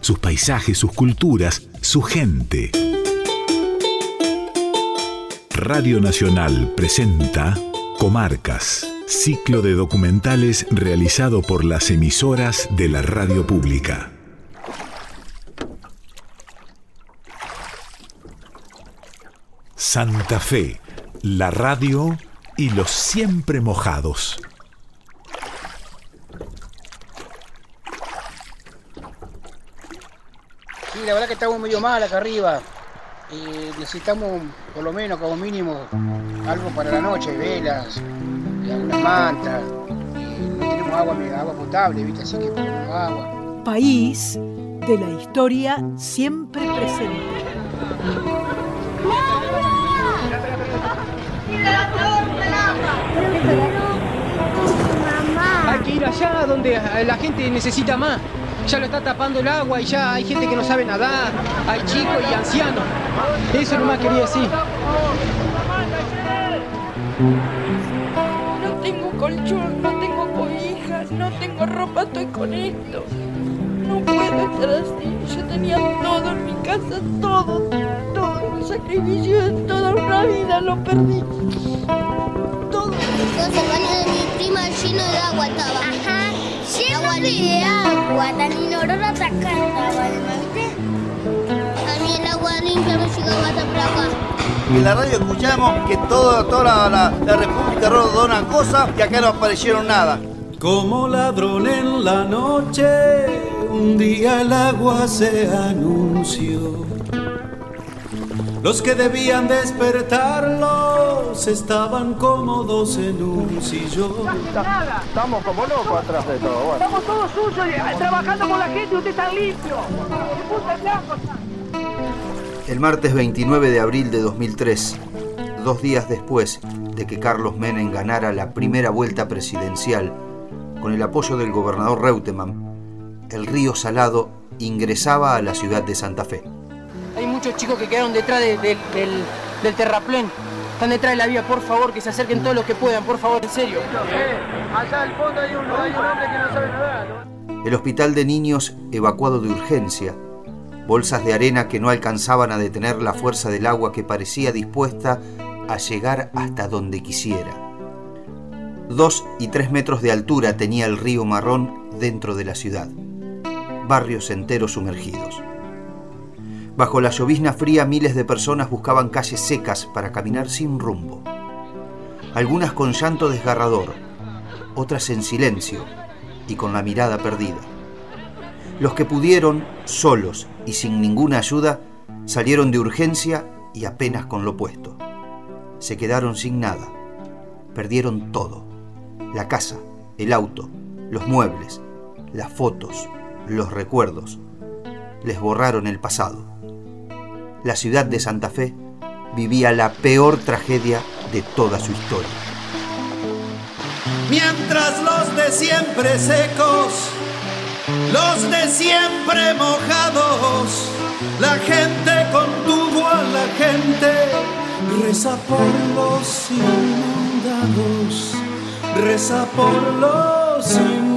[0.00, 2.70] Sus paisajes, sus culturas, su gente.
[5.50, 7.54] Radio Nacional presenta
[7.98, 14.10] Comarcas, ciclo de documentales realizado por las emisoras de la radio pública.
[19.76, 20.80] Santa Fe,
[21.20, 22.16] la radio
[22.62, 24.40] y los siempre mojados.
[30.92, 32.60] Sí, la verdad que estamos medio mal acá arriba.
[33.32, 35.88] Y necesitamos, por lo menos, como mínimo,
[36.46, 38.00] algo para la noche, velas,
[38.64, 39.62] y algunas mantas.
[40.14, 42.22] Y no tenemos agua, agua potable, ¿viste?
[42.22, 43.64] Así que ponemos agua.
[43.64, 48.41] País de la historia siempre presente.
[56.02, 58.18] Ir allá donde la gente necesita más.
[58.66, 61.32] Ya lo está tapando el agua y ya hay gente que no sabe nadar,
[61.68, 62.84] hay chicos y ancianos.
[63.54, 64.48] Eso nomás quería decir.
[68.62, 73.04] No tengo colchón, no tengo cobijas, no tengo ropa, estoy con esto.
[73.88, 75.36] No puedo estar así.
[75.36, 77.68] Yo tenía todo en mi casa, todo,
[78.14, 78.58] todo.
[78.58, 81.22] El sacrificio de toda una vida lo perdí.
[82.70, 82.92] Todo.
[84.42, 85.78] Prima lleno de agua estaba.
[85.78, 86.32] Ajá,
[86.76, 90.64] lleno Agua de agua, tan inodoro hasta acá estaba, ¿viste?
[91.86, 94.08] A mí el agua limpia no llegaba hasta por acá.
[94.74, 99.20] En la radio escuchamos que todo, toda la, la- la República dona cosas y acá
[99.20, 100.18] no aparecieron nada.
[100.58, 102.84] Como ladrón en la noche,
[103.70, 106.82] un día el agua se anunció.
[108.62, 114.12] Los que debían despertarlos estaban cómodos en un sillón.
[115.08, 116.66] Estamos como locos atrás de todo.
[116.66, 116.74] Bueno.
[116.74, 117.66] Estamos todos suyos,
[117.98, 119.78] trabajando con la gente y usted está limpio.
[122.68, 124.96] El martes 29 de abril de 2003,
[125.64, 126.60] dos días después
[126.94, 130.12] de que Carlos Menem ganara la primera vuelta presidencial,
[130.80, 134.30] con el apoyo del gobernador Reutemann, el río Salado
[134.60, 136.44] ingresaba a la ciudad de Santa Fe.
[137.44, 139.24] Muchos chicos que quedaron detrás de- de- del,
[139.64, 140.26] del terraplén.
[140.74, 143.18] Están detrás de la vía, por favor, que se acerquen todos los que puedan, por
[143.18, 143.80] favor, en serio.
[144.72, 147.26] allá al fondo hay un, hay un hombre que no sabe nadar.
[147.66, 150.14] El hospital de niños evacuado de urgencia,
[150.86, 155.18] bolsas de arena que no alcanzaban a detener la fuerza del agua que parecía dispuesta
[155.68, 157.50] a llegar hasta donde quisiera.
[158.88, 162.86] Dos y tres metros de altura tenía el río Marrón dentro de la ciudad.
[163.88, 165.42] Barrios enteros sumergidos.
[166.76, 171.22] Bajo la llovizna fría miles de personas buscaban calles secas para caminar sin rumbo.
[172.34, 173.92] Algunas con llanto desgarrador,
[174.74, 175.84] otras en silencio
[176.48, 177.60] y con la mirada perdida.
[178.80, 181.80] Los que pudieron, solos y sin ninguna ayuda,
[182.24, 183.44] salieron de urgencia
[183.74, 184.96] y apenas con lo puesto.
[185.78, 186.88] Se quedaron sin nada.
[187.74, 188.64] Perdieron todo.
[189.34, 189.76] La casa,
[190.16, 190.70] el auto,
[191.10, 191.82] los muebles,
[192.32, 193.08] las fotos,
[193.46, 194.38] los recuerdos.
[195.22, 196.51] Les borraron el pasado.
[197.64, 198.74] La ciudad de Santa Fe
[199.36, 201.00] vivía la peor tragedia
[201.32, 202.28] de toda su historia.
[204.30, 207.08] Mientras los de siempre secos,
[208.12, 210.88] los de siempre mojados,
[211.38, 214.12] la gente contuvo a la gente,
[215.04, 215.60] reza por
[215.94, 218.34] los inundados,
[218.96, 221.11] reza por los inundados.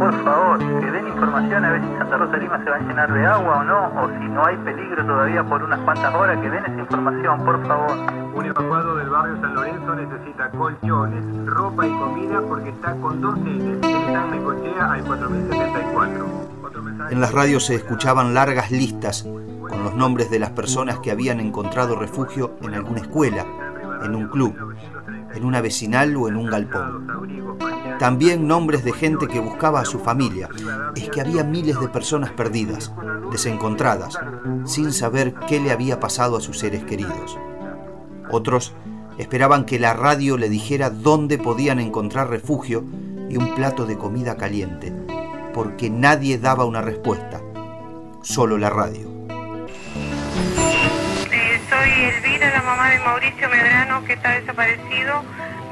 [0.00, 2.78] Por favor, que den información a ver si Santa Rosa de Lima se va a
[2.78, 6.38] llenar de agua o no, o si no hay peligro todavía por unas cuantas horas,
[6.40, 7.90] que den esa información, por favor.
[8.34, 13.36] Un evacuado del barrio San Lorenzo necesita colchones, ropa y comida porque está con dos
[13.40, 13.86] Ns.
[13.86, 16.26] Está en Necochea al 4074.
[16.64, 17.14] Otro mensaje.
[17.14, 21.40] En las radios se escuchaban largas listas con los nombres de las personas que habían
[21.40, 23.44] encontrado refugio en alguna escuela,
[24.02, 24.56] en un club,
[25.34, 27.58] en una vecinal o en un galpón.
[27.98, 30.48] También nombres de gente que buscaba a su familia.
[30.96, 32.92] Es que había miles de personas perdidas,
[33.30, 34.18] desencontradas,
[34.64, 37.38] sin saber qué le había pasado a sus seres queridos.
[38.30, 38.74] Otros
[39.20, 42.82] Esperaban que la radio le dijera dónde podían encontrar refugio
[43.28, 44.94] y un plato de comida caliente,
[45.52, 47.42] porque nadie daba una respuesta,
[48.22, 49.19] solo la radio.
[52.70, 55.22] Mamá de Mauricio Medrano, que está desaparecido.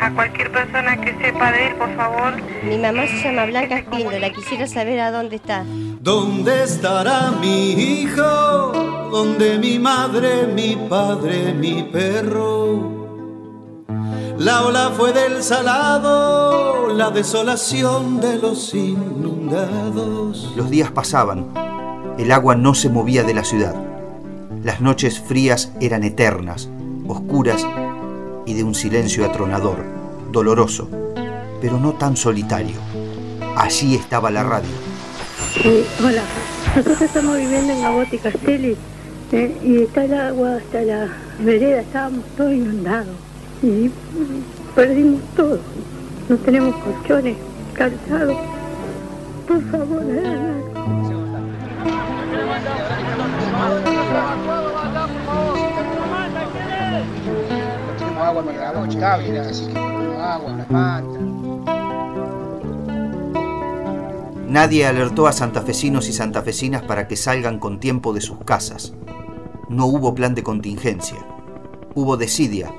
[0.01, 2.33] A cualquier persona que sepa de él, por favor.
[2.63, 3.83] Mi mamá se llama Blanca
[4.21, 5.65] la quisiera saber a dónde está.
[5.67, 8.73] ¿Dónde estará mi hijo?
[9.11, 12.97] ¿Dónde mi madre, mi padre, mi perro?
[14.39, 20.53] La ola fue del salado, la desolación de los inundados.
[20.57, 21.49] Los días pasaban,
[22.19, 23.75] el agua no se movía de la ciudad.
[24.63, 26.69] Las noches frías eran eternas,
[27.09, 27.67] oscuras
[28.47, 29.85] y de un silencio atronador,
[30.31, 30.89] doloroso,
[31.61, 32.77] pero no tan solitario.
[33.57, 34.71] Allí estaba la radio.
[36.05, 36.23] hola,
[36.77, 38.77] nosotros estamos viviendo en Agote Castelli
[39.33, 41.09] eh, y está el agua hasta la
[41.41, 43.17] vereda, estábamos todos inundados
[43.63, 43.91] y
[44.75, 45.59] perdimos todo.
[46.29, 47.37] No tenemos colchones,
[47.75, 48.37] calzados.
[49.47, 50.05] Por favor,
[64.49, 68.95] Nadie alertó a santafesinos y santafesinas para que salgan con tiempo de sus casas.
[69.69, 71.19] No hubo plan de contingencia.
[71.95, 72.73] Hubo desidia,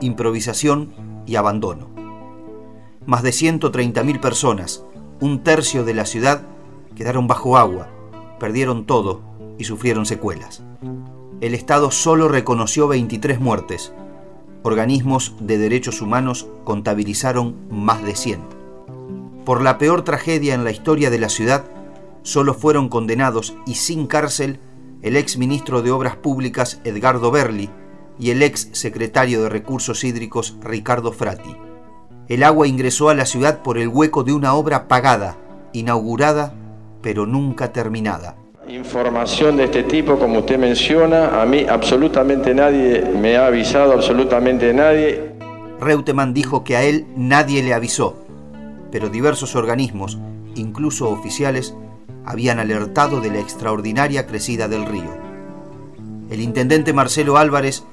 [0.00, 0.92] improvisación
[1.26, 1.88] y abandono.
[3.06, 4.84] Más de 130.000 personas,
[5.20, 6.42] un tercio de la ciudad,
[6.94, 7.88] quedaron bajo agua,
[8.38, 9.22] perdieron todo
[9.58, 10.62] y sufrieron secuelas.
[11.40, 13.92] El Estado solo reconoció 23 muertes,
[14.66, 18.40] organismos de derechos humanos contabilizaron más de 100.
[19.44, 21.64] Por la peor tragedia en la historia de la ciudad,
[22.22, 24.58] solo fueron condenados y sin cárcel
[25.02, 27.70] el ex ministro de Obras Públicas Edgardo Berli
[28.18, 31.56] y el ex secretario de Recursos Hídricos Ricardo Frati.
[32.28, 35.36] El agua ingresó a la ciudad por el hueco de una obra pagada,
[35.72, 36.54] inaugurada,
[37.02, 38.36] pero nunca terminada.
[38.68, 44.74] Información de este tipo, como usted menciona, a mí absolutamente nadie me ha avisado, absolutamente
[44.74, 45.30] nadie.
[45.80, 48.16] Reutemann dijo que a él nadie le avisó,
[48.90, 50.18] pero diversos organismos,
[50.56, 51.76] incluso oficiales,
[52.24, 55.14] habían alertado de la extraordinaria crecida del río.
[56.28, 57.84] El intendente Marcelo Álvarez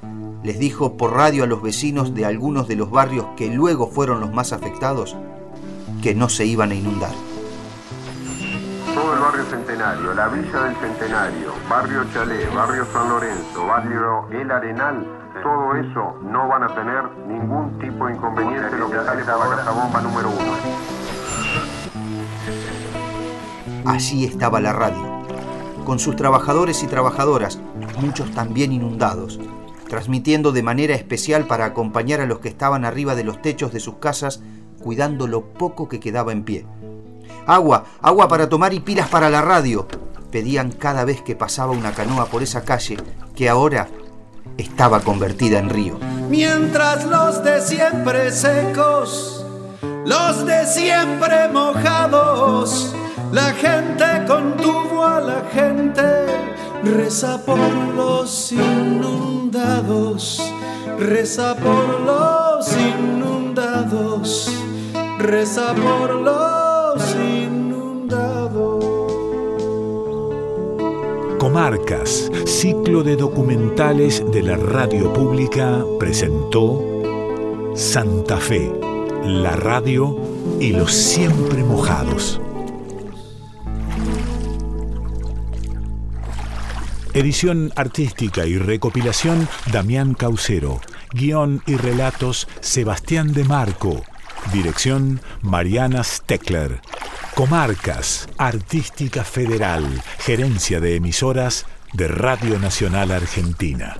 [0.42, 4.20] les dijo por radio a los vecinos de algunos de los barrios que luego fueron
[4.20, 5.14] los más afectados
[6.02, 7.12] que no se iban a inundar
[9.54, 15.06] Centenario, la Villa del Centenario, barrio Chalé, barrio San Lorenzo, barrio El Arenal,
[15.44, 20.00] todo eso no van a tener ningún tipo de inconveniente lo que sale esta bomba
[20.00, 20.54] número uno.
[23.86, 25.22] Allí estaba la radio,
[25.84, 27.60] con sus trabajadores y trabajadoras,
[28.00, 29.38] muchos también inundados,
[29.88, 33.78] transmitiendo de manera especial para acompañar a los que estaban arriba de los techos de
[33.78, 34.42] sus casas,
[34.82, 36.66] cuidando lo poco que quedaba en pie.
[37.46, 39.86] Agua, agua para tomar y pilas para la radio.
[40.30, 42.96] Pedían cada vez que pasaba una canoa por esa calle
[43.36, 43.88] que ahora
[44.56, 45.98] estaba convertida en río.
[46.28, 49.44] Mientras los de siempre secos,
[50.04, 52.94] los de siempre mojados,
[53.30, 56.26] la gente contuvo a la gente,
[56.82, 60.40] reza por los inundados,
[60.98, 64.50] reza por los inundados,
[65.18, 66.63] reza por los
[71.38, 76.82] Comarcas, ciclo de documentales de la radio pública, presentó
[77.74, 78.72] Santa Fe,
[79.24, 80.18] la radio
[80.58, 82.40] y los siempre mojados.
[87.12, 90.80] Edición artística y recopilación Damián Caucero.
[91.12, 94.02] Guión y relatos Sebastián de Marco.
[94.52, 96.80] Dirección Mariana Steckler.
[97.34, 99.84] Comarcas, Artística Federal,
[100.18, 103.96] Gerencia de Emisoras de Radio Nacional Argentina.